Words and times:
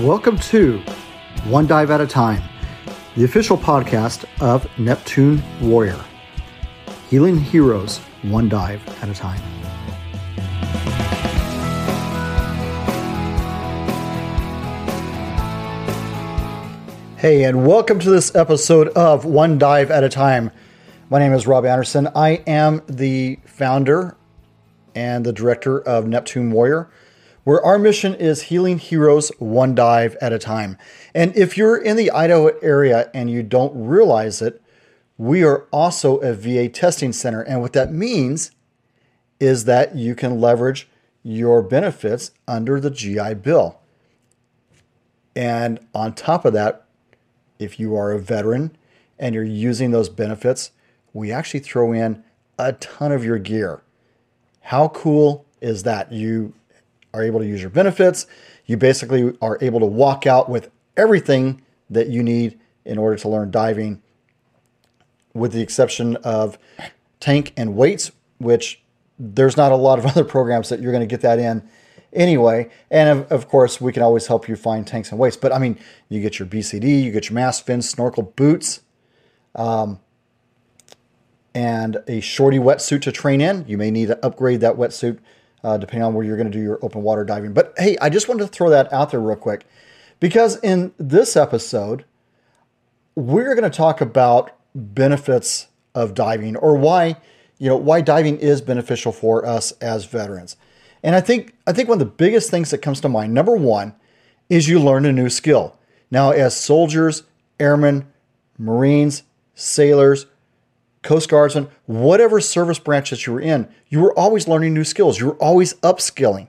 Welcome 0.00 0.38
to 0.38 0.80
One 1.44 1.68
Dive 1.68 1.92
at 1.92 2.00
a 2.00 2.06
Time, 2.06 2.42
the 3.14 3.22
official 3.22 3.56
podcast 3.56 4.24
of 4.40 4.66
Neptune 4.76 5.40
Warrior, 5.62 6.04
healing 7.08 7.38
heroes 7.38 7.98
one 8.22 8.48
dive 8.48 8.82
at 9.04 9.08
a 9.08 9.14
time. 9.14 9.40
Hey, 17.16 17.44
and 17.44 17.64
welcome 17.64 18.00
to 18.00 18.10
this 18.10 18.34
episode 18.34 18.88
of 18.88 19.24
One 19.24 19.58
Dive 19.58 19.92
at 19.92 20.02
a 20.02 20.08
Time. 20.08 20.50
My 21.08 21.20
name 21.20 21.32
is 21.32 21.46
Rob 21.46 21.64
Anderson. 21.64 22.08
I 22.16 22.42
am 22.48 22.82
the 22.88 23.38
founder 23.44 24.16
and 24.96 25.24
the 25.24 25.32
director 25.32 25.80
of 25.80 26.08
Neptune 26.08 26.50
Warrior 26.50 26.90
where 27.44 27.64
our 27.64 27.78
mission 27.78 28.14
is 28.14 28.42
healing 28.42 28.78
heroes 28.78 29.30
one 29.38 29.74
dive 29.74 30.16
at 30.20 30.32
a 30.32 30.38
time. 30.38 30.76
And 31.14 31.36
if 31.36 31.56
you're 31.56 31.76
in 31.76 31.96
the 31.96 32.10
Idaho 32.10 32.48
area 32.60 33.10
and 33.14 33.30
you 33.30 33.42
don't 33.42 33.72
realize 33.74 34.42
it, 34.42 34.60
we 35.16 35.44
are 35.44 35.66
also 35.70 36.16
a 36.18 36.32
VA 36.34 36.68
testing 36.68 37.12
center. 37.12 37.42
And 37.42 37.60
what 37.60 37.74
that 37.74 37.92
means 37.92 38.50
is 39.38 39.64
that 39.64 39.94
you 39.94 40.14
can 40.14 40.40
leverage 40.40 40.88
your 41.22 41.62
benefits 41.62 42.32
under 42.48 42.80
the 42.80 42.90
GI 42.90 43.34
Bill. 43.34 43.78
And 45.36 45.80
on 45.94 46.14
top 46.14 46.44
of 46.44 46.52
that, 46.54 46.86
if 47.58 47.78
you 47.78 47.94
are 47.96 48.12
a 48.12 48.18
veteran 48.18 48.76
and 49.18 49.34
you're 49.34 49.44
using 49.44 49.90
those 49.90 50.08
benefits, 50.08 50.72
we 51.12 51.30
actually 51.30 51.60
throw 51.60 51.92
in 51.92 52.24
a 52.58 52.72
ton 52.74 53.12
of 53.12 53.24
your 53.24 53.38
gear. 53.38 53.82
How 54.62 54.88
cool 54.88 55.46
is 55.60 55.82
that? 55.84 56.12
You 56.12 56.54
are 57.14 57.22
able 57.22 57.40
to 57.40 57.46
use 57.46 57.60
your 57.60 57.70
benefits. 57.70 58.26
You 58.66 58.76
basically 58.76 59.36
are 59.40 59.56
able 59.60 59.80
to 59.80 59.86
walk 59.86 60.26
out 60.26 60.50
with 60.50 60.70
everything 60.96 61.62
that 61.88 62.08
you 62.08 62.22
need 62.22 62.58
in 62.84 62.98
order 62.98 63.16
to 63.16 63.28
learn 63.28 63.50
diving, 63.50 64.02
with 65.32 65.52
the 65.52 65.62
exception 65.62 66.16
of 66.16 66.58
tank 67.20 67.52
and 67.56 67.76
weights, 67.76 68.12
which 68.38 68.82
there's 69.18 69.56
not 69.56 69.72
a 69.72 69.76
lot 69.76 69.98
of 69.98 70.06
other 70.10 70.24
programs 70.24 70.68
that 70.68 70.80
you're 70.80 70.92
going 70.92 71.06
to 71.06 71.06
get 71.06 71.22
that 71.22 71.38
in 71.38 71.66
anyway. 72.12 72.70
And 72.90 73.08
of, 73.08 73.32
of, 73.32 73.48
course, 73.48 73.80
we 73.80 73.92
can 73.92 74.02
always 74.02 74.26
help 74.26 74.48
you 74.48 74.56
find 74.56 74.86
tanks 74.86 75.10
and 75.10 75.18
weights. 75.18 75.36
But 75.36 75.52
I 75.52 75.58
mean, 75.58 75.78
you 76.08 76.20
get 76.20 76.38
your 76.38 76.46
BCD, 76.46 77.02
you 77.02 77.12
get 77.12 77.28
your 77.28 77.34
mask, 77.34 77.64
fins, 77.64 77.88
snorkel, 77.88 78.22
boots, 78.22 78.80
um, 79.54 80.00
and 81.54 82.02
a 82.08 82.20
shorty 82.20 82.58
wetsuit 82.58 83.02
to 83.02 83.12
train 83.12 83.40
in. 83.40 83.64
You 83.68 83.78
may 83.78 83.90
need 83.90 84.08
to 84.08 84.24
upgrade 84.24 84.60
that 84.60 84.74
wetsuit 84.74 85.18
uh, 85.64 85.78
depending 85.78 86.04
on 86.04 86.14
where 86.14 86.24
you're 86.24 86.36
going 86.36 86.50
to 86.50 86.56
do 86.56 86.62
your 86.62 86.78
open 86.82 87.02
water 87.02 87.24
diving. 87.24 87.52
But 87.52 87.74
hey, 87.78 87.96
I 88.00 88.10
just 88.10 88.28
wanted 88.28 88.42
to 88.44 88.48
throw 88.48 88.70
that 88.70 88.92
out 88.92 89.10
there 89.10 89.20
real 89.20 89.36
quick 89.36 89.66
because 90.20 90.60
in 90.60 90.92
this 90.98 91.36
episode, 91.36 92.04
we're 93.16 93.54
going 93.54 93.68
to 93.68 93.76
talk 93.76 94.00
about 94.00 94.52
benefits 94.74 95.68
of 95.94 96.14
diving 96.14 96.56
or 96.56 96.76
why 96.76 97.16
you 97.58 97.68
know 97.68 97.76
why 97.76 98.00
diving 98.00 98.38
is 98.38 98.60
beneficial 98.60 99.12
for 99.12 99.46
us 99.46 99.72
as 99.80 100.04
veterans. 100.04 100.56
And 101.02 101.14
I 101.14 101.20
think 101.20 101.54
I 101.66 101.72
think 101.72 101.88
one 101.88 102.00
of 102.00 102.06
the 102.06 102.12
biggest 102.12 102.50
things 102.50 102.70
that 102.70 102.78
comes 102.78 103.00
to 103.00 103.08
mind, 103.08 103.32
number 103.32 103.56
one, 103.56 103.94
is 104.48 104.68
you 104.68 104.80
learn 104.80 105.06
a 105.06 105.12
new 105.12 105.30
skill. 105.30 105.78
Now, 106.10 106.30
as 106.30 106.56
soldiers, 106.56 107.22
airmen, 107.58 108.06
Marines, 108.58 109.22
sailors, 109.54 110.26
Coast 111.04 111.28
Guardsmen, 111.28 111.68
whatever 111.86 112.40
service 112.40 112.80
branch 112.80 113.10
that 113.10 113.26
you 113.26 113.34
were 113.34 113.40
in, 113.40 113.68
you 113.88 114.00
were 114.00 114.18
always 114.18 114.48
learning 114.48 114.74
new 114.74 114.82
skills. 114.82 115.20
You 115.20 115.26
were 115.26 115.36
always 115.36 115.74
upskilling 115.74 116.48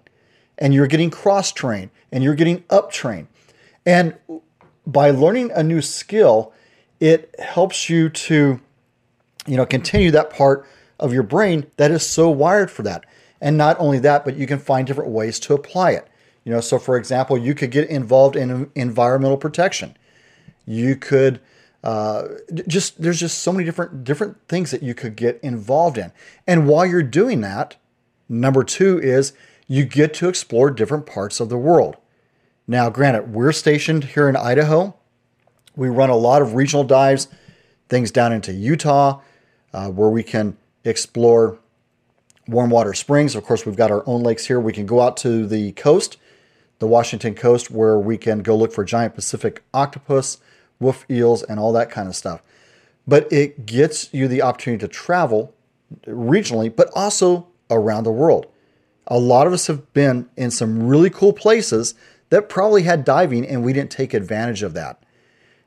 and 0.57 0.73
you're 0.73 0.87
getting 0.87 1.11
cross 1.11 1.51
trained 1.51 1.91
and 2.11 2.23
you're 2.23 2.35
getting 2.35 2.63
up 2.69 2.91
trained. 2.91 3.27
And 3.85 4.15
by 4.87 5.11
learning 5.11 5.51
a 5.51 5.61
new 5.61 5.81
skill, 5.81 6.53
it 6.99 7.35
helps 7.37 7.89
you 7.89 8.09
to, 8.09 8.59
you 9.45 9.57
know, 9.57 9.65
continue 9.65 10.09
that 10.11 10.31
part 10.31 10.65
of 10.99 11.13
your 11.13 11.23
brain 11.23 11.67
that 11.77 11.91
is 11.91 12.07
so 12.07 12.29
wired 12.29 12.71
for 12.71 12.83
that. 12.83 13.05
And 13.41 13.57
not 13.57 13.77
only 13.79 13.99
that, 13.99 14.23
but 14.23 14.37
you 14.37 14.47
can 14.47 14.57
find 14.57 14.87
different 14.87 15.11
ways 15.11 15.39
to 15.41 15.53
apply 15.53 15.91
it. 15.91 16.07
You 16.45 16.53
know, 16.53 16.61
so 16.61 16.79
for 16.79 16.95
example, 16.95 17.37
you 17.37 17.53
could 17.53 17.71
get 17.71 17.89
involved 17.89 18.35
in 18.35 18.71
environmental 18.75 19.37
protection. 19.37 19.97
You 20.65 20.95
could 20.95 21.41
uh, 21.85 22.27
just 22.67 22.99
there's 22.99 23.19
just 23.19 23.39
so 23.39 23.51
many 23.51 23.63
different 23.63 24.03
different 24.03 24.37
things 24.47 24.71
that 24.71 24.81
you 24.81 24.95
could 24.95 25.15
get 25.15 25.39
involved 25.43 25.99
in. 25.99 26.11
And 26.47 26.67
while 26.67 26.85
you're 26.85 27.03
doing 27.03 27.41
that, 27.41 27.77
number 28.27 28.63
two 28.63 28.99
is 28.99 29.33
you 29.67 29.85
get 29.85 30.11
to 30.15 30.27
explore 30.27 30.71
different 30.71 31.05
parts 31.05 31.39
of 31.39 31.49
the 31.49 31.57
world. 31.57 31.97
Now, 32.67 32.89
granted, 32.89 33.33
we're 33.33 33.51
stationed 33.51 34.03
here 34.03 34.27
in 34.27 34.35
Idaho. 34.35 34.95
We 35.75 35.89
run 35.89 36.09
a 36.09 36.15
lot 36.15 36.41
of 36.41 36.55
regional 36.55 36.83
dives, 36.83 37.27
things 37.87 38.09
down 38.09 38.33
into 38.33 38.51
Utah, 38.51 39.21
uh, 39.71 39.89
where 39.89 40.09
we 40.09 40.23
can 40.23 40.57
explore 40.83 41.59
warm 42.47 42.71
water 42.71 42.95
springs. 42.95 43.35
Of 43.35 43.43
course, 43.43 43.63
we've 43.63 43.75
got 43.75 43.91
our 43.91 44.03
own 44.07 44.23
lakes 44.23 44.47
here. 44.47 44.59
We 44.59 44.73
can 44.73 44.87
go 44.87 45.01
out 45.01 45.17
to 45.17 45.45
the 45.45 45.73
coast, 45.73 46.17
the 46.79 46.87
Washington 46.87 47.35
coast, 47.35 47.69
where 47.69 47.99
we 47.99 48.17
can 48.17 48.39
go 48.39 48.55
look 48.55 48.73
for 48.73 48.83
giant 48.83 49.13
Pacific 49.13 49.61
octopus 49.71 50.39
wolf 50.79 51.05
eels, 51.09 51.43
and 51.43 51.59
all 51.59 51.73
that 51.73 51.89
kind 51.89 52.07
of 52.07 52.15
stuff. 52.15 52.41
But 53.07 53.31
it 53.31 53.65
gets 53.65 54.13
you 54.13 54.27
the 54.27 54.41
opportunity 54.41 54.81
to 54.81 54.87
travel 54.87 55.53
regionally, 56.07 56.75
but 56.75 56.89
also 56.95 57.47
around 57.69 58.03
the 58.03 58.11
world. 58.11 58.47
A 59.07 59.19
lot 59.19 59.47
of 59.47 59.53
us 59.53 59.67
have 59.67 59.93
been 59.93 60.29
in 60.35 60.51
some 60.51 60.87
really 60.87 61.09
cool 61.09 61.33
places 61.33 61.93
that 62.29 62.49
probably 62.49 62.83
had 62.83 63.05
diving 63.05 63.45
and 63.45 63.63
we 63.63 63.73
didn't 63.73 63.91
take 63.91 64.13
advantage 64.13 64.63
of 64.63 64.73
that. 64.73 65.01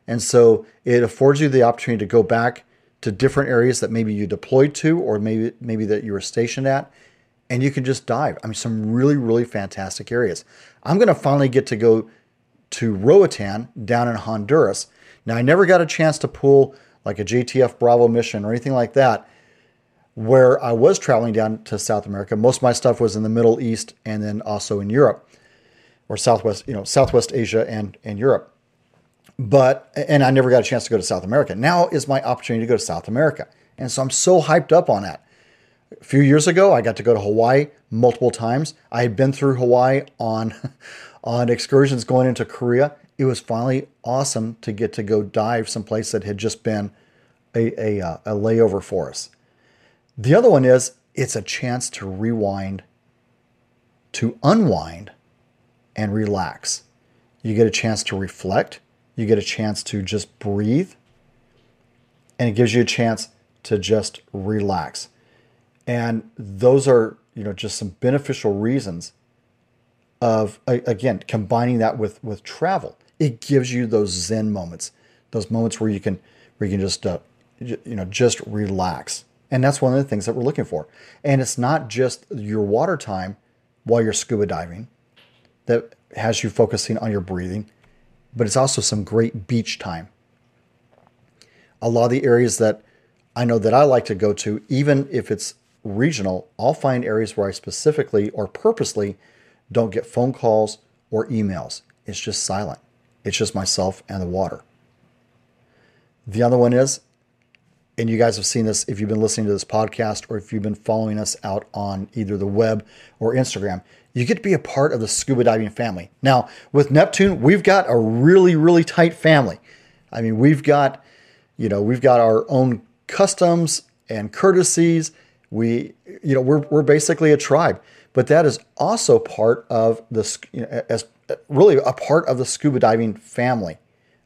And 0.07 0.23
so 0.23 0.67
it 0.85 1.03
affords 1.03 1.41
you 1.41 1.49
the 1.49 1.63
opportunity 1.63 2.05
to 2.05 2.11
go 2.11 2.23
back 2.23 2.65
to 3.03 3.13
different 3.13 3.49
areas 3.49 3.79
that 3.81 3.91
maybe 3.93 4.13
you 4.13 4.27
deployed 4.27 4.75
to 4.75 4.99
or 4.99 5.19
maybe 5.21 5.53
maybe 5.61 5.85
that 5.85 6.03
you 6.03 6.13
were 6.13 6.21
stationed 6.21 6.67
at 6.67 6.91
and 7.49 7.63
you 7.63 7.71
can 7.71 7.85
just 7.85 8.07
dive. 8.07 8.39
I 8.43 8.49
mean 8.49 8.55
some 8.55 8.93
really 8.93 9.17
really 9.17 9.45
fantastic 9.45 10.11
areas. 10.11 10.45
I'm 10.83 10.99
going 10.99 11.09
to 11.09 11.15
finally 11.15 11.49
get 11.49 11.67
to 11.69 11.77
go 11.77 12.11
to 12.71 12.95
Roatan 12.95 13.69
down 13.85 14.09
in 14.09 14.17
Honduras 14.17 14.89
now, 15.29 15.37
I 15.37 15.43
never 15.43 15.67
got 15.67 15.83
a 15.83 15.87
chance 15.87 16.17
to 16.21 16.29
pull 16.29 16.75
like 17.05 17.19
a 17.19 17.25
JTF 17.25 17.79
Bravo 17.79 18.09
mission 18.09 18.47
or 18.47 18.51
anything 18.51 18.73
like 18.73 18.95
that 18.95 19.29
where 20.15 20.61
I 20.65 20.73
was 20.73 20.99
traveling 20.99 21.35
down 21.35 21.63
to 21.65 21.79
South 21.79 22.07
America. 22.07 22.35
Most 22.35 22.57
of 22.57 22.63
my 22.63 22.73
stuff 22.73 22.99
was 22.99 23.15
in 23.15 23.23
the 23.23 23.29
Middle 23.29 23.61
East 23.61 23.93
and 24.07 24.23
then 24.23 24.41
also 24.41 24.81
in 24.81 24.89
Europe 24.89 25.29
or 26.09 26.17
Southwest, 26.17 26.67
you 26.67 26.73
know, 26.73 26.83
Southwest 26.83 27.35
Asia 27.35 27.71
and, 27.71 27.99
and 28.05 28.19
Europe. 28.19 28.55
But, 29.39 29.93
and 30.09 30.25
I 30.25 30.31
never 30.31 30.49
got 30.49 30.61
a 30.61 30.67
chance 30.67 30.85
to 30.85 30.91
go 30.91 30.97
to 30.97 31.03
South 31.03 31.25
America. 31.25 31.55
Now 31.55 31.89
is 31.89 32.09
my 32.09 32.23
opportunity 32.23 32.65
to 32.65 32.69
go 32.69 32.79
to 32.79 32.83
South 32.83 33.07
America. 33.07 33.49
And 33.77 33.93
so 33.93 34.01
I'm 34.01 34.11
so 34.11 34.41
hyped 34.41 34.73
up 34.73 34.89
on 34.89 35.03
that. 35.03 35.28
A 35.93 36.05
few 36.05 36.21
years 36.21 36.47
ago, 36.47 36.73
I 36.73 36.83
got 36.83 36.97
to 36.97 37.03
go 37.03 37.15
to 37.15 37.21
Hawaii 37.21 37.69
multiple 37.91 38.31
times. 38.31 38.75
I 38.93 39.03
had 39.03 39.17
been 39.17 39.33
through 39.33 39.55
Hawaii 39.57 40.03
on, 40.19 40.55
on 41.25 41.49
excursions 41.49 42.05
going 42.05 42.29
into 42.29 42.45
Korea 42.45 42.95
it 43.19 43.25
was 43.25 43.41
finally 43.41 43.89
awesome 44.05 44.57
to 44.61 44.73
get 44.73 44.93
to 44.95 45.03
go 45.03 45.23
dive 45.23 45.69
someplace 45.69 46.13
that 46.13 46.23
had 46.23 46.39
just 46.39 46.63
been 46.63 46.93
a, 47.55 47.79
a, 47.81 48.01
uh, 48.01 48.19
a 48.25 48.31
layover 48.31 48.83
for 48.83 49.11
us. 49.11 49.31
The 50.17 50.35
other 50.35 50.49
one 50.49 50.65
is 50.65 50.93
it's 51.15 51.35
a 51.35 51.43
chance 51.43 51.91
to 51.91 52.09
rewind, 52.09 52.85
to 54.13 54.39
unwind, 54.45 55.11
and 55.97 56.15
relax. 56.15 56.85
You 57.43 57.55
get 57.55 57.67
a 57.67 57.71
chance 57.71 58.05
to 58.05 58.17
reflect, 58.17 58.79
you 59.17 59.27
get 59.27 59.39
a 59.39 59.43
chance 59.43 59.83
to 59.85 60.01
just 60.01 60.39
breathe, 60.39 60.93
and 62.39 62.49
it 62.49 62.53
gives 62.53 62.73
you 62.73 62.83
a 62.83 62.85
chance 62.85 63.31
to 63.65 63.79
just 63.79 64.21
relax. 64.33 65.09
And 65.89 66.31
those 66.37 66.87
are, 66.87 67.17
you 67.35 67.43
know, 67.43 67.53
just 67.53 67.77
some 67.77 67.97
beneficial 68.01 68.55
reasons 68.55 69.13
of 70.21 70.61
again 70.67 71.23
combining 71.29 71.79
that 71.79 71.97
with 71.97 72.23
with 72.25 72.43
travel 72.43 72.99
it 73.19 73.41
gives 73.41 73.73
you 73.73 73.87
those 73.87 74.11
zen 74.11 74.53
moments, 74.53 74.93
those 75.31 75.51
moments 75.51 75.81
where 75.81 75.91
you 75.91 76.01
can 76.01 76.19
where 76.57 76.69
you 76.69 76.77
can 76.77 76.87
just 76.87 77.07
uh, 77.07 77.19
you 77.59 77.79
know 77.87 78.05
just 78.05 78.41
relax. 78.47 79.25
And 79.51 79.65
that's 79.65 79.81
one 79.81 79.95
of 79.95 79.99
the 79.99 80.05
things 80.05 80.27
that 80.27 80.35
we're 80.35 80.43
looking 80.43 80.67
for. 80.67 80.87
And 81.25 81.41
it's 81.41 81.57
not 81.57 81.89
just 81.89 82.27
your 82.31 82.63
water 82.63 82.99
time 82.99 83.37
while 83.85 84.03
you're 84.03 84.13
scuba 84.13 84.47
diving 84.47 84.89
that 85.67 85.95
has 86.17 86.43
you 86.43 86.51
focusing 86.51 86.99
on 86.99 87.11
your 87.11 87.23
breathing, 87.23 87.71
but 88.37 88.47
it's 88.47 88.57
also 88.57 88.83
some 88.83 89.05
great 89.05 89.47
beach 89.47 89.79
time. 89.79 90.09
A 91.81 91.89
lot 91.89 92.07
of 92.07 92.11
the 92.11 92.25
areas 92.25 92.59
that 92.59 92.83
I 93.35 93.45
know 93.45 93.59
that 93.59 93.73
I 93.73 93.85
like 93.85 94.05
to 94.07 94.15
go 94.15 94.33
to, 94.35 94.63
even 94.69 95.09
if 95.11 95.31
it's 95.31 95.55
regional, 95.97 96.49
I'll 96.59 96.75
find 96.75 97.05
areas 97.05 97.37
where 97.37 97.49
I 97.49 97.53
specifically 97.53 98.31
or 98.31 98.47
purposely 98.47 99.17
don't 99.71 99.91
get 99.91 100.07
phone 100.07 100.33
calls 100.33 100.79
or 101.11 101.27
emails. 101.29 101.83
It's 102.07 102.21
just 102.21 102.43
silent. 102.43 102.81
It's 103.25 103.37
just 103.37 103.55
myself 103.55 104.03
and 104.09 104.23
the 104.23 104.27
water. 104.27 104.63
The 106.27 106.43
other 106.43 106.59
one 106.59 106.73
is 106.73 107.01
and 107.99 108.09
you 108.09 108.17
guys 108.17 108.37
have 108.37 108.47
seen 108.47 108.65
this 108.65 108.85
if 108.89 109.01
you've 109.01 109.09
been 109.09 109.21
listening 109.21 109.47
to 109.47 109.53
this 109.53 109.65
podcast 109.65 110.31
or 110.31 110.39
if 110.39 110.53
you've 110.53 110.63
been 110.63 110.75
following 110.75 111.19
us 111.19 111.37
out 111.43 111.67
on 111.75 112.09
either 112.15 112.37
the 112.37 112.47
web 112.47 112.87
or 113.19 113.35
Instagram, 113.35 113.83
you 114.15 114.25
get 114.25 114.37
to 114.37 114.43
be 114.43 114.53
a 114.53 114.59
part 114.59 114.93
of 114.93 115.01
the 115.01 115.09
scuba 115.09 115.45
diving 115.45 115.69
family. 115.69 116.11
Now, 116.23 116.49
with 116.73 116.93
Neptune, 116.93 117.43
we've 117.43 117.65
got 117.65 117.87
a 117.89 117.99
really, 117.99 118.55
really 118.55 118.85
tight 118.85 119.15
family. 119.15 119.59
I 120.13 120.23
mean, 120.23 120.39
we've 120.39 120.63
got, 120.63 121.05
you 121.57 121.69
know, 121.69 121.83
we've 121.83 122.01
got 122.01 122.21
our 122.21 122.49
own 122.49 122.83
customs 123.09 123.83
and 124.09 124.33
courtesies. 124.33 125.11
We, 125.51 125.95
you 126.23 126.35
know, 126.35 126.41
we're, 126.41 126.67
we're 126.69 126.83
basically 126.83 127.33
a 127.33 127.37
tribe, 127.37 127.83
but 128.13 128.27
that 128.27 128.45
is 128.45 128.59
also 128.77 129.19
part 129.19 129.67
of 129.71 130.03
the, 130.11 130.39
you 130.53 130.63
know, 130.63 130.83
as 130.89 131.07
really 131.49 131.77
a 131.77 131.93
part 131.93 132.27
of 132.27 132.39
the 132.39 132.45
scuba 132.45 132.79
diving 132.79 133.15
family. 133.15 133.79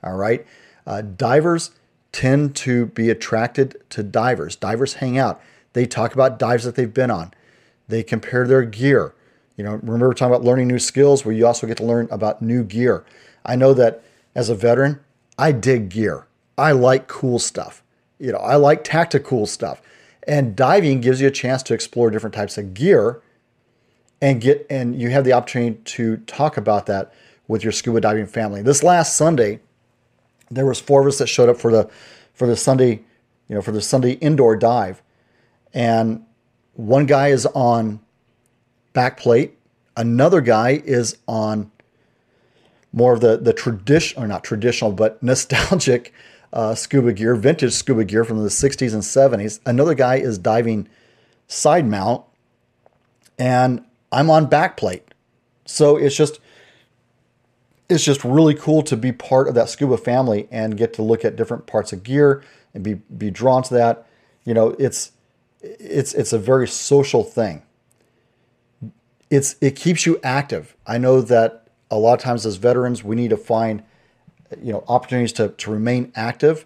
All 0.02 0.16
right. 0.16 0.46
Uh, 0.86 1.02
divers 1.02 1.70
tend 2.10 2.54
to 2.56 2.86
be 2.86 3.08
attracted 3.08 3.82
to 3.90 4.02
divers. 4.02 4.56
Divers 4.56 4.94
hang 4.94 5.16
out. 5.16 5.40
They 5.72 5.86
talk 5.86 6.12
about 6.12 6.38
dives 6.38 6.64
that 6.64 6.74
they've 6.74 6.92
been 6.92 7.10
on. 7.10 7.32
They 7.88 8.02
compare 8.02 8.46
their 8.46 8.64
gear. 8.64 9.14
You 9.56 9.64
know, 9.64 9.74
remember 9.74 10.12
talking 10.14 10.34
about 10.34 10.44
learning 10.44 10.68
new 10.68 10.78
skills 10.78 11.24
where 11.24 11.34
you 11.34 11.46
also 11.46 11.66
get 11.66 11.76
to 11.78 11.84
learn 11.84 12.08
about 12.10 12.42
new 12.42 12.64
gear. 12.64 13.04
I 13.44 13.56
know 13.56 13.74
that 13.74 14.02
as 14.34 14.48
a 14.48 14.54
veteran, 14.54 15.00
I 15.38 15.52
dig 15.52 15.88
gear. 15.88 16.26
I 16.56 16.72
like 16.72 17.08
cool 17.08 17.38
stuff. 17.38 17.82
You 18.18 18.32
know, 18.32 18.38
I 18.38 18.56
like 18.56 18.84
tactical 18.84 19.46
stuff. 19.46 19.82
And 20.26 20.54
diving 20.54 21.00
gives 21.00 21.20
you 21.20 21.28
a 21.28 21.32
chance 21.32 21.62
to 21.64 21.74
explore 21.74 22.10
different 22.10 22.34
types 22.34 22.56
of 22.56 22.74
gear 22.74 23.20
and 24.20 24.40
get 24.40 24.66
and 24.70 24.98
you 24.98 25.10
have 25.10 25.24
the 25.24 25.32
opportunity 25.32 25.78
to 25.84 26.18
talk 26.18 26.56
about 26.56 26.86
that 26.86 27.12
with 27.48 27.64
your 27.64 27.72
scuba 27.72 28.00
diving 28.00 28.26
family. 28.26 28.62
This 28.62 28.82
last 28.82 29.16
Sunday, 29.16 29.60
there 30.50 30.64
was 30.64 30.80
four 30.80 31.00
of 31.02 31.08
us 31.08 31.18
that 31.18 31.26
showed 31.26 31.48
up 31.48 31.58
for 31.58 31.72
the 31.72 31.90
for 32.32 32.46
the 32.46 32.56
Sunday, 32.56 33.02
you 33.48 33.54
know, 33.54 33.60
for 33.60 33.72
the 33.72 33.82
Sunday 33.82 34.12
indoor 34.12 34.56
dive, 34.56 35.02
and 35.74 36.24
one 36.74 37.06
guy 37.06 37.28
is 37.28 37.46
on 37.46 38.00
back 38.92 39.18
plate, 39.18 39.58
another 39.96 40.40
guy 40.40 40.82
is 40.84 41.18
on 41.26 41.70
more 42.92 43.12
of 43.12 43.20
the 43.20 43.36
the 43.38 43.52
tradition 43.52 44.22
or 44.22 44.26
not 44.26 44.44
traditional 44.44 44.92
but 44.92 45.20
nostalgic 45.22 46.12
uh, 46.52 46.74
scuba 46.74 47.12
gear, 47.12 47.34
vintage 47.34 47.72
scuba 47.72 48.04
gear 48.04 48.24
from 48.24 48.42
the 48.42 48.48
60s 48.48 48.92
and 48.92 49.02
70s. 49.02 49.60
Another 49.64 49.94
guy 49.94 50.16
is 50.16 50.38
diving 50.38 50.88
side 51.48 51.86
mount, 51.86 52.24
and 53.38 53.84
I'm 54.10 54.30
on 54.30 54.46
back 54.46 54.76
plate. 54.76 55.14
So 55.64 55.96
it's 55.96 56.16
just 56.16 56.40
it's 57.88 58.04
just 58.04 58.24
really 58.24 58.54
cool 58.54 58.82
to 58.82 58.96
be 58.96 59.12
part 59.12 59.48
of 59.48 59.54
that 59.54 59.68
scuba 59.68 59.96
family 59.96 60.48
and 60.50 60.76
get 60.76 60.94
to 60.94 61.02
look 61.02 61.24
at 61.24 61.36
different 61.36 61.66
parts 61.66 61.92
of 61.92 62.02
gear 62.02 62.42
and 62.74 62.82
be 62.82 62.94
be 62.94 63.30
drawn 63.30 63.62
to 63.64 63.74
that. 63.74 64.06
You 64.44 64.54
know, 64.54 64.70
it's 64.78 65.12
it's 65.60 66.14
it's 66.14 66.32
a 66.32 66.38
very 66.38 66.68
social 66.68 67.24
thing. 67.24 67.62
It's 69.30 69.56
it 69.60 69.76
keeps 69.76 70.04
you 70.04 70.18
active. 70.22 70.76
I 70.86 70.98
know 70.98 71.20
that 71.22 71.68
a 71.90 71.96
lot 71.96 72.14
of 72.14 72.20
times 72.20 72.44
as 72.44 72.56
veterans 72.56 73.04
we 73.04 73.16
need 73.16 73.30
to 73.30 73.36
find 73.36 73.82
you 74.62 74.72
know 74.72 74.84
opportunities 74.88 75.32
to, 75.34 75.48
to 75.48 75.70
remain 75.70 76.12
active. 76.14 76.64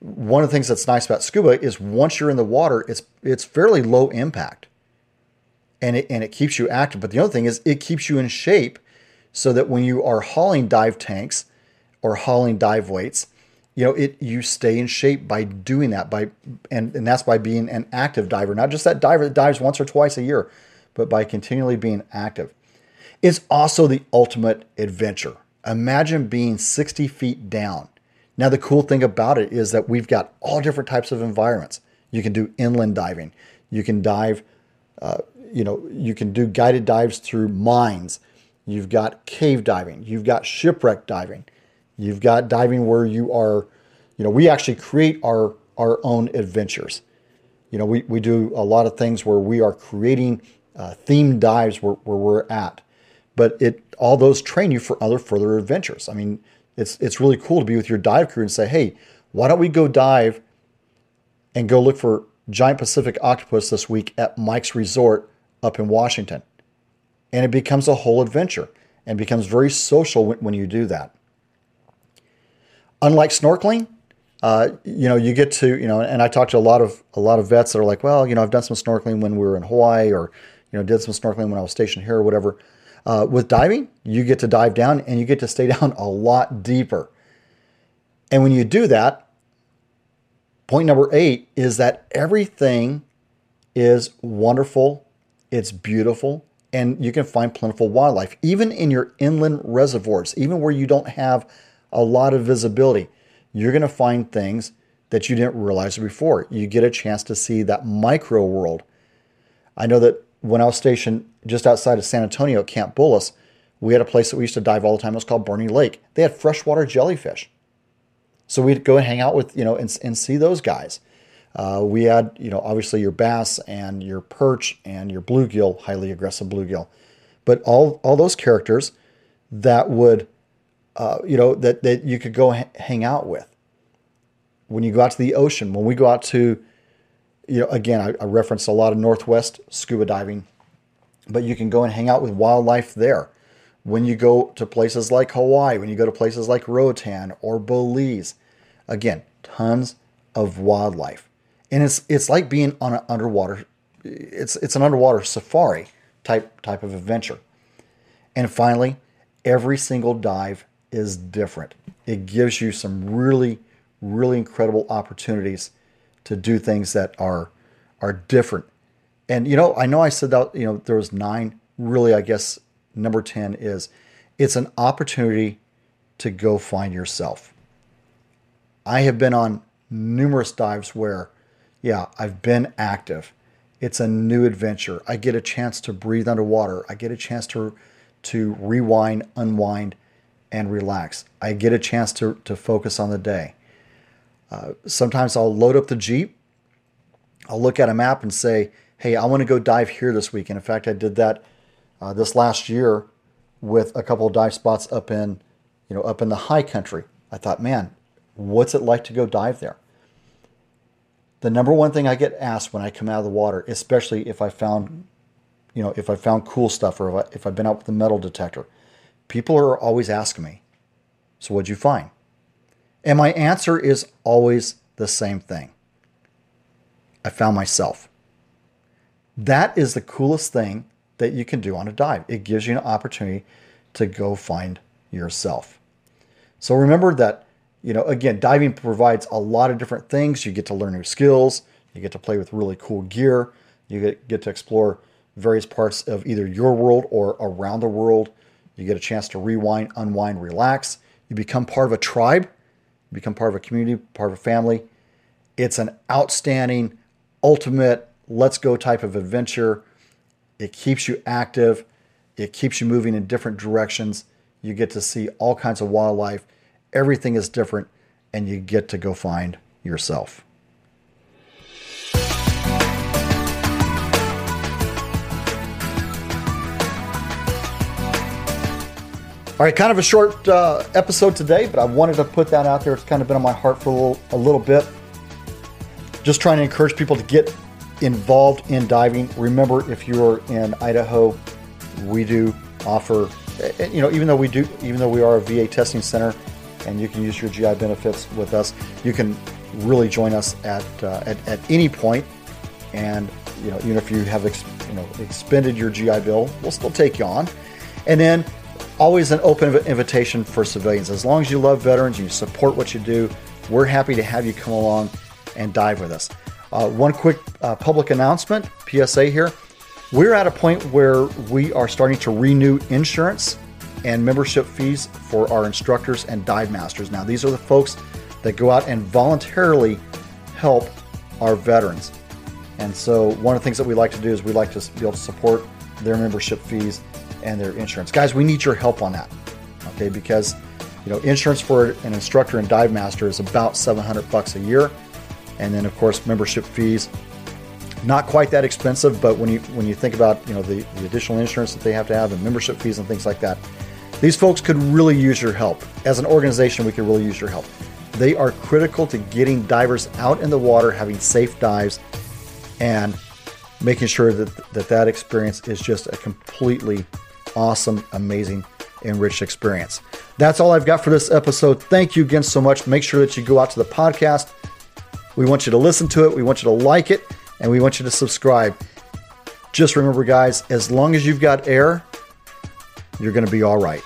One 0.00 0.44
of 0.44 0.50
the 0.50 0.52
things 0.52 0.68
that's 0.68 0.86
nice 0.86 1.06
about 1.06 1.22
scuba 1.22 1.60
is 1.60 1.80
once 1.80 2.20
you're 2.20 2.30
in 2.30 2.36
the 2.36 2.44
water, 2.44 2.84
it's 2.88 3.02
it's 3.22 3.44
fairly 3.44 3.82
low 3.82 4.08
impact. 4.10 4.66
And 5.80 5.96
it 5.96 6.06
and 6.10 6.24
it 6.24 6.32
keeps 6.32 6.58
you 6.58 6.68
active. 6.68 7.00
But 7.00 7.10
the 7.10 7.18
other 7.18 7.32
thing 7.32 7.44
is 7.44 7.60
it 7.64 7.80
keeps 7.80 8.08
you 8.08 8.18
in 8.18 8.28
shape 8.28 8.78
so 9.32 9.52
that 9.52 9.68
when 9.68 9.84
you 9.84 10.02
are 10.02 10.20
hauling 10.20 10.68
dive 10.68 10.98
tanks 10.98 11.44
or 12.02 12.16
hauling 12.16 12.58
dive 12.58 12.90
weights, 12.90 13.28
you 13.74 13.84
know, 13.84 13.92
it 13.92 14.16
you 14.20 14.42
stay 14.42 14.78
in 14.78 14.88
shape 14.88 15.28
by 15.28 15.44
doing 15.44 15.90
that 15.90 16.10
by 16.10 16.30
and, 16.70 16.94
and 16.96 17.06
that's 17.06 17.22
by 17.22 17.38
being 17.38 17.68
an 17.68 17.86
active 17.92 18.28
diver, 18.28 18.54
not 18.54 18.70
just 18.70 18.84
that 18.84 19.00
diver 19.00 19.24
that 19.24 19.34
dives 19.34 19.60
once 19.60 19.80
or 19.80 19.84
twice 19.84 20.18
a 20.18 20.22
year, 20.22 20.50
but 20.94 21.08
by 21.08 21.22
continually 21.22 21.76
being 21.76 22.02
active. 22.12 22.52
It's 23.22 23.40
also 23.50 23.86
the 23.86 24.02
ultimate 24.12 24.64
adventure. 24.76 25.36
Imagine 25.66 26.28
being 26.28 26.58
60 26.58 27.08
feet 27.08 27.50
down. 27.50 27.88
Now, 28.36 28.48
the 28.48 28.58
cool 28.58 28.82
thing 28.82 29.02
about 29.02 29.36
it 29.36 29.52
is 29.52 29.72
that 29.72 29.88
we've 29.88 30.06
got 30.06 30.32
all 30.40 30.60
different 30.60 30.88
types 30.88 31.10
of 31.10 31.20
environments. 31.20 31.80
You 32.10 32.22
can 32.22 32.32
do 32.32 32.52
inland 32.56 32.94
diving. 32.94 33.32
You 33.70 33.82
can 33.82 34.00
dive, 34.00 34.42
uh, 35.02 35.18
you 35.52 35.64
know, 35.64 35.86
you 35.90 36.14
can 36.14 36.32
do 36.32 36.46
guided 36.46 36.84
dives 36.84 37.18
through 37.18 37.48
mines. 37.48 38.20
You've 38.64 38.88
got 38.88 39.26
cave 39.26 39.64
diving. 39.64 40.04
You've 40.04 40.24
got 40.24 40.46
shipwreck 40.46 41.06
diving. 41.06 41.44
You've 41.98 42.20
got 42.20 42.48
diving 42.48 42.86
where 42.86 43.04
you 43.04 43.32
are, 43.32 43.66
you 44.16 44.24
know, 44.24 44.30
we 44.30 44.48
actually 44.48 44.76
create 44.76 45.18
our, 45.24 45.56
our 45.76 45.98
own 46.04 46.28
adventures. 46.32 47.02
You 47.70 47.78
know, 47.78 47.84
we, 47.84 48.02
we 48.02 48.20
do 48.20 48.52
a 48.54 48.62
lot 48.62 48.86
of 48.86 48.96
things 48.96 49.26
where 49.26 49.38
we 49.38 49.60
are 49.60 49.72
creating 49.72 50.42
uh, 50.76 50.94
themed 51.06 51.40
dives 51.40 51.82
where, 51.82 51.94
where 51.94 52.16
we're 52.16 52.46
at. 52.48 52.80
But 53.34 53.60
it 53.60 53.82
all 53.98 54.16
those 54.16 54.42
train 54.42 54.70
you 54.70 54.80
for 54.80 55.02
other 55.02 55.18
further 55.18 55.58
adventures. 55.58 56.08
I 56.08 56.14
mean, 56.14 56.40
it's 56.76 56.98
it's 57.00 57.20
really 57.20 57.36
cool 57.36 57.60
to 57.60 57.64
be 57.64 57.76
with 57.76 57.88
your 57.88 57.98
dive 57.98 58.30
crew 58.30 58.42
and 58.42 58.50
say, 58.50 58.66
hey, 58.66 58.94
why 59.32 59.48
don't 59.48 59.58
we 59.58 59.68
go 59.68 59.88
dive 59.88 60.40
and 61.54 61.68
go 61.68 61.80
look 61.80 61.96
for 61.96 62.24
giant 62.50 62.78
Pacific 62.78 63.18
octopus 63.20 63.70
this 63.70 63.88
week 63.88 64.14
at 64.16 64.38
Mike's 64.38 64.74
Resort 64.74 65.30
up 65.62 65.78
in 65.78 65.88
Washington? 65.88 66.42
and 67.32 67.44
it 67.44 67.50
becomes 67.50 67.88
a 67.88 67.94
whole 67.94 68.22
adventure 68.22 68.68
and 69.06 69.18
becomes 69.18 69.46
very 69.46 69.70
social 69.70 70.26
when, 70.26 70.38
when 70.38 70.54
you 70.54 70.66
do 70.66 70.86
that. 70.86 71.14
Unlike 73.02 73.30
snorkeling, 73.30 73.86
uh, 74.42 74.70
you 74.84 75.08
know, 75.08 75.16
you 75.16 75.34
get 75.34 75.50
to, 75.52 75.78
you 75.78 75.88
know, 75.88 76.00
and 76.00 76.22
I 76.22 76.28
talked 76.28 76.52
to 76.52 76.58
a 76.58 76.60
lot 76.60 76.80
of 76.80 77.02
a 77.14 77.20
lot 77.20 77.38
of 77.38 77.48
vets 77.48 77.72
that 77.72 77.78
are 77.80 77.84
like, 77.84 78.02
well, 78.02 78.26
you 78.26 78.34
know, 78.34 78.42
I've 78.42 78.50
done 78.50 78.62
some 78.62 78.76
snorkeling 78.76 79.20
when 79.20 79.32
we 79.32 79.38
were 79.38 79.56
in 79.56 79.62
Hawaii, 79.62 80.12
or 80.12 80.30
you 80.72 80.78
know, 80.78 80.82
did 80.82 81.00
some 81.00 81.14
snorkeling 81.14 81.48
when 81.48 81.58
I 81.58 81.62
was 81.62 81.70
stationed 81.70 82.04
here, 82.04 82.16
or 82.16 82.22
whatever. 82.22 82.58
Uh, 83.08 83.24
with 83.24 83.48
diving, 83.48 83.88
you 84.04 84.22
get 84.22 84.38
to 84.38 84.46
dive 84.46 84.74
down 84.74 85.00
and 85.00 85.18
you 85.18 85.24
get 85.24 85.40
to 85.40 85.48
stay 85.48 85.66
down 85.80 85.94
a 85.96 86.06
lot 86.06 86.62
deeper. 86.62 87.10
And 88.30 88.42
when 88.42 88.52
you 88.52 88.64
do 88.64 88.86
that, 88.86 89.26
point 90.66 90.86
number 90.86 91.08
eight 91.10 91.48
is 91.56 91.78
that 91.78 92.06
everything 92.10 93.02
is 93.74 94.10
wonderful, 94.20 95.08
it's 95.50 95.72
beautiful, 95.72 96.44
and 96.70 97.02
you 97.02 97.10
can 97.10 97.24
find 97.24 97.54
plentiful 97.54 97.88
wildlife, 97.88 98.36
even 98.42 98.70
in 98.70 98.90
your 98.90 99.14
inland 99.18 99.62
reservoirs, 99.64 100.34
even 100.36 100.60
where 100.60 100.70
you 100.70 100.86
don't 100.86 101.08
have 101.08 101.48
a 101.90 102.04
lot 102.04 102.34
of 102.34 102.44
visibility. 102.44 103.08
You're 103.54 103.72
going 103.72 103.80
to 103.80 103.88
find 103.88 104.30
things 104.30 104.72
that 105.08 105.30
you 105.30 105.36
didn't 105.36 105.58
realize 105.58 105.96
before. 105.96 106.46
You 106.50 106.66
get 106.66 106.84
a 106.84 106.90
chance 106.90 107.22
to 107.24 107.34
see 107.34 107.62
that 107.62 107.86
micro 107.86 108.44
world. 108.44 108.82
I 109.78 109.86
know 109.86 109.98
that 110.00 110.22
when 110.40 110.60
I 110.60 110.64
was 110.64 110.76
stationed 110.76 111.28
just 111.46 111.66
outside 111.66 111.98
of 111.98 112.04
San 112.04 112.22
Antonio 112.22 112.60
at 112.60 112.66
Camp 112.66 112.94
Bullis, 112.94 113.32
we 113.80 113.92
had 113.92 114.02
a 114.02 114.06
place 114.06 114.30
that 114.30 114.36
we 114.36 114.44
used 114.44 114.54
to 114.54 114.60
dive 114.60 114.84
all 114.84 114.96
the 114.96 115.02
time. 115.02 115.14
It 115.14 115.16
was 115.16 115.24
called 115.24 115.44
Bernie 115.44 115.68
Lake. 115.68 116.02
They 116.14 116.22
had 116.22 116.34
freshwater 116.34 116.84
jellyfish. 116.84 117.50
So 118.46 118.62
we'd 118.62 118.84
go 118.84 118.96
and 118.96 119.06
hang 119.06 119.20
out 119.20 119.34
with, 119.34 119.56
you 119.56 119.64
know, 119.64 119.76
and, 119.76 119.96
and 120.02 120.16
see 120.16 120.36
those 120.36 120.60
guys. 120.60 121.00
Uh, 121.54 121.82
we 121.82 122.04
had, 122.04 122.36
you 122.38 122.50
know, 122.50 122.60
obviously 122.60 123.00
your 123.00 123.10
bass 123.10 123.58
and 123.60 124.02
your 124.02 124.20
perch 124.20 124.78
and 124.84 125.10
your 125.10 125.20
bluegill, 125.20 125.80
highly 125.80 126.10
aggressive 126.10 126.48
bluegill, 126.48 126.88
but 127.44 127.60
all 127.62 128.00
all 128.02 128.16
those 128.16 128.36
characters 128.36 128.92
that 129.50 129.90
would, 129.90 130.28
uh, 130.96 131.18
you 131.26 131.36
know, 131.36 131.54
that 131.54 131.82
that 131.82 132.04
you 132.04 132.18
could 132.18 132.34
go 132.34 132.52
ha- 132.52 132.68
hang 132.76 133.04
out 133.04 133.26
with. 133.26 133.46
When 134.68 134.84
you 134.84 134.92
go 134.92 135.00
out 135.00 135.12
to 135.12 135.18
the 135.18 135.34
ocean, 135.34 135.72
when 135.72 135.84
we 135.84 135.94
go 135.94 136.06
out 136.06 136.22
to, 136.24 136.62
you 137.48 137.60
know, 137.60 137.66
again, 137.68 138.00
I, 138.00 138.22
I 138.22 138.26
referenced 138.26 138.68
a 138.68 138.72
lot 138.72 138.92
of 138.92 138.98
Northwest 138.98 139.60
scuba 139.70 140.04
diving, 140.04 140.46
but 141.28 141.42
you 141.42 141.56
can 141.56 141.70
go 141.70 141.84
and 141.84 141.92
hang 141.92 142.08
out 142.08 142.22
with 142.22 142.30
wildlife 142.32 142.94
there. 142.94 143.30
When 143.84 144.04
you 144.04 144.16
go 144.16 144.52
to 144.56 144.66
places 144.66 145.10
like 145.10 145.32
Hawaii, 145.32 145.78
when 145.78 145.88
you 145.88 145.96
go 145.96 146.04
to 146.04 146.12
places 146.12 146.48
like 146.48 146.68
Roatan 146.68 147.32
or 147.40 147.58
Belize, 147.58 148.34
again, 148.86 149.22
tons 149.42 149.96
of 150.34 150.58
wildlife 150.58 151.28
and 151.70 151.82
it's 151.82 152.02
it's 152.08 152.28
like 152.28 152.48
being 152.48 152.76
on 152.80 152.94
an 152.94 153.00
underwater 153.08 153.64
it's 154.04 154.56
it's 154.56 154.76
an 154.76 154.82
underwater 154.82 155.22
safari 155.22 155.88
type 156.24 156.60
type 156.62 156.82
of 156.82 156.94
adventure. 156.94 157.38
And 158.36 158.50
finally, 158.50 158.96
every 159.44 159.76
single 159.76 160.14
dive 160.14 160.64
is 160.92 161.16
different. 161.16 161.74
It 162.06 162.26
gives 162.26 162.60
you 162.60 162.72
some 162.72 163.10
really 163.10 163.58
really 164.00 164.38
incredible 164.38 164.86
opportunities 164.88 165.70
to 166.28 166.36
do 166.36 166.58
things 166.58 166.92
that 166.92 167.14
are 167.18 167.50
are 168.02 168.12
different. 168.12 168.66
And 169.30 169.48
you 169.48 169.56
know, 169.56 169.74
I 169.76 169.86
know 169.86 170.02
I 170.02 170.10
said 170.10 170.30
that 170.32 170.54
you 170.54 170.66
know 170.66 170.82
there 170.84 170.96
was 170.96 171.10
9, 171.10 171.58
really 171.78 172.12
I 172.12 172.20
guess 172.20 172.58
number 172.94 173.22
10 173.22 173.54
is 173.54 173.88
it's 174.36 174.54
an 174.54 174.70
opportunity 174.76 175.58
to 176.18 176.30
go 176.30 176.58
find 176.58 176.92
yourself. 176.92 177.54
I 178.84 179.00
have 179.00 179.16
been 179.16 179.32
on 179.32 179.62
numerous 179.88 180.52
dives 180.52 180.94
where 180.94 181.30
yeah, 181.80 182.08
I've 182.18 182.42
been 182.42 182.74
active. 182.76 183.32
It's 183.80 184.00
a 184.00 184.08
new 184.08 184.44
adventure. 184.44 185.02
I 185.08 185.16
get 185.16 185.34
a 185.34 185.40
chance 185.40 185.80
to 185.82 185.94
breathe 185.94 186.28
underwater. 186.28 186.84
I 186.90 186.94
get 186.94 187.10
a 187.10 187.16
chance 187.16 187.46
to 187.48 187.74
to 188.24 188.54
rewind, 188.60 189.26
unwind, 189.34 189.94
and 190.52 190.70
relax. 190.70 191.24
I 191.40 191.54
get 191.54 191.72
a 191.72 191.78
chance 191.78 192.12
to, 192.14 192.38
to 192.44 192.54
focus 192.54 193.00
on 193.00 193.08
the 193.08 193.16
day. 193.16 193.54
Uh, 194.50 194.72
sometimes 194.86 195.36
I'll 195.36 195.54
load 195.54 195.76
up 195.76 195.88
the 195.88 195.96
Jeep 195.96 196.38
I'll 197.48 197.60
look 197.60 197.80
at 197.80 197.88
a 197.88 197.94
map 197.94 198.22
and 198.22 198.32
say, 198.32 198.70
hey, 198.98 199.16
I 199.16 199.24
want 199.24 199.40
to 199.40 199.46
go 199.46 199.58
dive 199.58 199.88
here 199.88 200.12
this 200.12 200.32
week. 200.32 200.50
And 200.50 200.56
in 200.56 200.62
fact, 200.62 200.86
I 200.86 200.92
did 200.92 201.16
that 201.16 201.42
uh, 202.00 202.12
this 202.12 202.34
last 202.34 202.68
year 202.68 203.06
with 203.60 203.94
a 203.96 204.02
couple 204.02 204.26
of 204.26 204.32
dive 204.32 204.54
spots 204.54 204.90
up 204.92 205.10
in, 205.10 205.40
you 205.88 205.96
know, 205.96 206.02
up 206.02 206.20
in 206.20 206.28
the 206.28 206.36
high 206.36 206.62
country. 206.62 207.04
I 207.32 207.38
thought, 207.38 207.62
man, 207.62 207.94
what's 208.34 208.74
it 208.74 208.82
like 208.82 209.02
to 209.04 209.12
go 209.12 209.26
dive 209.26 209.60
there? 209.60 209.78
The 211.40 211.50
number 211.50 211.72
one 211.72 211.92
thing 211.92 212.06
I 212.06 212.16
get 212.16 212.36
asked 212.38 212.72
when 212.72 212.82
I 212.82 212.90
come 212.90 213.08
out 213.08 213.18
of 213.18 213.24
the 213.24 213.30
water, 213.30 213.64
especially 213.68 214.28
if 214.28 214.42
I 214.42 214.50
found, 214.50 215.06
you 215.72 215.82
know, 215.82 215.94
if 215.96 216.10
I 216.10 216.16
found 216.16 216.44
cool 216.44 216.68
stuff 216.68 217.00
or 217.00 217.08
if, 217.08 217.26
I, 217.26 217.28
if 217.32 217.46
I've 217.46 217.54
been 217.54 217.66
out 217.66 217.78
with 217.78 217.86
the 217.86 217.92
metal 217.92 218.18
detector, 218.18 218.66
people 219.28 219.56
are 219.56 219.78
always 219.78 220.10
asking 220.10 220.44
me, 220.44 220.62
so 221.38 221.54
what'd 221.54 221.68
you 221.68 221.76
find? 221.76 222.10
And 223.08 223.16
my 223.16 223.32
answer 223.32 223.78
is 223.78 224.06
always 224.22 224.74
the 224.96 225.08
same 225.08 225.40
thing. 225.40 225.70
I 227.24 227.30
found 227.30 227.56
myself. 227.56 228.10
That 229.34 229.76
is 229.78 229.94
the 229.94 230.02
coolest 230.02 230.52
thing 230.52 230.84
that 231.16 231.32
you 231.32 231.46
can 231.46 231.62
do 231.62 231.74
on 231.74 231.88
a 231.88 231.92
dive. 231.92 232.26
It 232.28 232.44
gives 232.44 232.66
you 232.66 232.74
an 232.76 232.84
opportunity 232.84 233.46
to 233.94 234.06
go 234.06 234.34
find 234.34 234.78
yourself. 235.10 235.80
So 236.60 236.74
remember 236.74 237.14
that, 237.14 237.46
you 237.82 237.94
know, 237.94 238.02
again, 238.02 238.40
diving 238.40 238.74
provides 238.74 239.26
a 239.30 239.38
lot 239.38 239.70
of 239.70 239.78
different 239.78 240.10
things. 240.10 240.44
You 240.44 240.52
get 240.52 240.66
to 240.66 240.74
learn 240.74 240.92
new 240.92 241.02
skills, 241.02 241.62
you 241.94 242.02
get 242.02 242.12
to 242.12 242.18
play 242.18 242.36
with 242.36 242.52
really 242.52 242.76
cool 242.76 243.02
gear, 243.02 243.52
you 243.88 244.00
get, 244.02 244.28
get 244.28 244.42
to 244.42 244.50
explore 244.50 244.98
various 245.36 245.64
parts 245.64 246.02
of 246.02 246.26
either 246.26 246.46
your 246.46 246.74
world 246.74 247.06
or 247.10 247.38
around 247.40 247.80
the 247.80 247.88
world. 247.88 248.28
You 248.76 248.84
get 248.84 248.98
a 248.98 249.00
chance 249.00 249.28
to 249.28 249.38
rewind, 249.38 249.92
unwind, 249.96 250.42
relax. 250.42 250.98
You 251.30 251.36
become 251.36 251.64
part 251.64 251.86
of 251.86 251.92
a 251.92 251.98
tribe, 251.98 252.50
become 253.12 253.34
part 253.34 253.50
of 253.50 253.56
a 253.56 253.60
community, 253.60 254.02
part 254.14 254.32
of 254.32 254.38
a 254.38 254.40
family. 254.40 254.82
It's 255.56 255.78
an 255.78 255.96
outstanding, 256.10 256.98
ultimate, 257.42 258.08
let's 258.28 258.58
go 258.58 258.76
type 258.76 259.02
of 259.02 259.16
adventure 259.16 259.82
it 260.58 260.72
keeps 260.72 261.06
you 261.06 261.22
active, 261.24 261.84
it 262.36 262.52
keeps 262.52 262.80
you 262.80 262.86
moving 262.86 263.14
in 263.14 263.26
different 263.26 263.58
directions. 263.58 264.24
You 264.60 264.74
get 264.74 264.90
to 264.90 265.00
see 265.00 265.28
all 265.38 265.54
kinds 265.54 265.80
of 265.80 265.88
wildlife. 265.88 266.44
Everything 266.92 267.36
is 267.36 267.48
different, 267.48 267.88
and 268.32 268.48
you 268.48 268.58
get 268.58 268.88
to 268.88 268.98
go 268.98 269.14
find 269.14 269.58
yourself. 269.84 270.44
All 279.58 279.64
right, 279.64 279.74
kind 279.74 279.90
of 279.90 279.98
a 279.98 280.02
short 280.02 280.46
uh, 280.46 280.84
episode 280.94 281.34
today, 281.34 281.66
but 281.66 281.80
I 281.80 281.84
wanted 281.84 282.14
to 282.14 282.24
put 282.24 282.46
that 282.46 282.64
out 282.64 282.84
there. 282.84 282.94
It's 282.94 283.02
kind 283.02 283.20
of 283.20 283.26
been 283.26 283.34
on 283.34 283.42
my 283.42 283.50
heart 283.50 283.82
for 283.82 283.90
a 283.90 283.92
little, 283.92 284.20
a 284.30 284.36
little 284.36 284.60
bit. 284.60 284.86
Just 286.22 286.40
trying 286.40 286.58
to 286.58 286.62
encourage 286.62 286.94
people 286.94 287.16
to 287.16 287.24
get 287.24 287.52
involved 288.00 288.70
in 288.70 288.86
diving, 288.86 289.28
remember 289.36 289.90
if 289.90 290.06
you're 290.06 290.38
in 290.48 290.74
Idaho, 290.74 291.36
we 292.04 292.22
do 292.22 292.54
offer, 292.86 293.28
you 293.90 294.00
know, 294.00 294.12
even 294.12 294.28
though 294.28 294.36
we 294.36 294.46
do, 294.46 294.64
even 294.80 294.98
though 294.98 295.08
we 295.08 295.22
are 295.22 295.38
a 295.38 295.40
VA 295.40 295.66
testing 295.66 296.02
center, 296.02 296.36
and 296.86 297.00
you 297.00 297.08
can 297.08 297.24
use 297.24 297.42
your 297.42 297.50
GI 297.50 297.80
benefits 297.80 298.30
with 298.36 298.54
us, 298.54 298.72
you 299.02 299.12
can 299.12 299.36
really 299.78 300.08
join 300.08 300.34
us 300.34 300.54
at 300.64 300.84
uh, 301.02 301.24
at, 301.26 301.48
at 301.48 301.58
any 301.68 301.88
point, 301.88 302.24
and 302.92 303.28
you 303.64 303.72
know, 303.72 303.78
even 303.78 303.96
if 303.96 304.08
you 304.08 304.22
have 304.22 304.46
ex, 304.46 304.62
you 304.88 304.94
know 304.94 305.08
expended 305.18 305.76
your 305.76 305.90
GI 305.90 306.20
Bill, 306.20 306.48
we'll 306.62 306.70
still 306.70 306.92
take 306.92 307.18
you 307.18 307.24
on, 307.24 307.48
and 308.06 308.20
then 308.20 308.44
always 308.98 309.30
an 309.30 309.40
open 309.42 309.74
invitation 309.86 310.44
for 310.44 310.64
civilians. 310.64 311.10
As 311.10 311.24
long 311.24 311.42
as 311.42 311.50
you 311.50 311.58
love 311.58 311.80
veterans 311.82 312.18
and 312.18 312.26
you 312.26 312.30
support 312.30 312.76
what 312.76 312.94
you 312.94 313.00
do, 313.00 313.30
we're 313.70 313.84
happy 313.84 314.14
to 314.14 314.22
have 314.22 314.44
you 314.44 314.52
come 314.52 314.72
along 314.72 315.10
and 315.56 315.72
dive 315.72 316.00
with 316.00 316.12
us. 316.12 316.28
Uh, 316.72 316.88
one 316.88 317.12
quick 317.12 317.38
uh, 317.62 317.76
public 317.76 318.10
announcement 318.10 318.68
PSA 318.88 319.26
here. 319.26 319.52
We're 320.12 320.34
at 320.34 320.46
a 320.46 320.50
point 320.50 320.82
where 320.86 321.24
we 321.50 321.72
are 321.74 321.86
starting 321.86 322.18
to 322.20 322.30
renew 322.30 322.78
insurance 322.90 323.58
and 324.04 324.24
membership 324.24 324.66
fees 324.66 325.06
for 325.06 325.50
our 325.52 325.66
instructors 325.66 326.24
and 326.24 326.44
dive 326.44 326.70
masters. 326.70 327.10
Now, 327.10 327.24
these 327.24 327.44
are 327.44 327.50
the 327.50 327.58
folks 327.58 327.96
that 328.42 328.56
go 328.56 328.70
out 328.70 328.88
and 328.88 329.02
voluntarily 329.02 329.98
help 330.56 330.88
our 331.40 331.56
veterans. 331.56 332.12
And 332.78 332.94
so, 332.94 333.32
one 333.34 333.56
of 333.56 333.60
the 333.60 333.64
things 333.64 333.76
that 333.78 333.86
we 333.86 333.94
like 333.94 334.12
to 334.12 334.20
do 334.20 334.30
is 334.30 334.42
we 334.42 334.52
like 334.52 334.72
to 334.72 334.92
be 334.92 335.00
able 335.00 335.12
to 335.12 335.18
support 335.18 335.62
their 336.02 336.16
membership 336.16 336.60
fees 336.60 337.00
and 337.48 337.60
their 337.60 337.72
insurance. 337.72 338.12
Guys, 338.12 338.34
we 338.34 338.44
need 338.44 338.64
your 338.64 338.74
help 338.74 339.02
on 339.02 339.12
that. 339.12 339.30
Okay, 339.94 340.08
because 340.08 340.54
you 341.04 341.12
know, 341.12 341.18
insurance 341.20 341.60
for 341.60 341.92
an 342.04 342.12
instructor 342.12 342.58
and 342.58 342.68
dive 342.68 342.92
master 342.92 343.26
is 343.26 343.40
about 343.40 343.76
700 343.76 344.30
bucks 344.30 344.56
a 344.56 344.60
year 344.60 344.90
and 345.58 345.74
then 345.74 345.86
of 345.86 345.96
course 345.96 346.26
membership 346.26 346.64
fees. 346.64 347.08
Not 348.04 348.26
quite 348.26 348.50
that 348.52 348.64
expensive, 348.64 349.20
but 349.20 349.38
when 349.38 349.50
you 349.50 349.58
when 349.74 349.86
you 349.86 349.94
think 349.94 350.14
about 350.14 350.46
you 350.46 350.54
know 350.54 350.62
the, 350.62 350.84
the 350.96 351.06
additional 351.06 351.38
insurance 351.38 351.74
that 351.74 351.82
they 351.82 351.92
have 351.92 352.06
to 352.08 352.14
have 352.14 352.32
and 352.32 352.42
membership 352.42 352.76
fees 352.76 352.98
and 352.98 353.08
things 353.08 353.26
like 353.26 353.40
that, 353.40 353.58
these 354.20 354.36
folks 354.36 354.60
could 354.60 354.76
really 354.76 355.18
use 355.18 355.42
your 355.42 355.52
help. 355.52 355.82
As 356.04 356.18
an 356.18 356.26
organization, 356.26 356.84
we 356.84 356.92
could 356.92 357.06
really 357.06 357.24
use 357.24 357.40
your 357.40 357.50
help. 357.50 357.64
They 358.12 358.36
are 358.36 358.52
critical 358.52 359.06
to 359.08 359.18
getting 359.18 359.62
divers 359.62 360.08
out 360.18 360.40
in 360.40 360.50
the 360.50 360.58
water, 360.58 360.90
having 360.90 361.18
safe 361.18 361.58
dives, 361.58 361.98
and 362.78 363.16
making 363.82 364.08
sure 364.08 364.32
that 364.32 364.72
that, 364.72 364.88
that 364.88 365.08
experience 365.08 365.66
is 365.66 365.80
just 365.80 366.06
a 366.06 366.16
completely 366.16 367.04
awesome, 367.56 368.04
amazing, 368.12 368.64
enriched 369.04 369.42
experience. 369.42 370.00
That's 370.38 370.60
all 370.60 370.72
I've 370.72 370.86
got 370.86 371.02
for 371.02 371.10
this 371.10 371.30
episode. 371.30 371.82
Thank 371.82 372.16
you 372.16 372.24
again 372.24 372.42
so 372.42 372.60
much. 372.60 372.86
Make 372.86 373.02
sure 373.02 373.20
that 373.20 373.36
you 373.36 373.42
go 373.42 373.58
out 373.58 373.70
to 373.70 373.78
the 373.78 373.88
podcast 373.88 374.52
we 375.38 375.46
want 375.46 375.66
you 375.66 375.70
to 375.70 375.76
listen 375.76 376.08
to 376.08 376.24
it, 376.24 376.34
we 376.34 376.42
want 376.42 376.64
you 376.64 376.68
to 376.68 376.84
like 376.84 377.12
it, 377.12 377.24
and 377.60 377.70
we 377.70 377.78
want 377.78 378.00
you 378.00 378.04
to 378.04 378.10
subscribe. 378.10 378.76
Just 379.70 379.94
remember, 379.94 380.24
guys, 380.24 380.64
as 380.68 380.90
long 380.90 381.14
as 381.14 381.24
you've 381.24 381.38
got 381.38 381.68
air, 381.68 382.02
you're 383.20 383.30
going 383.30 383.46
to 383.46 383.50
be 383.50 383.62
all 383.62 383.78
right. 383.78 384.02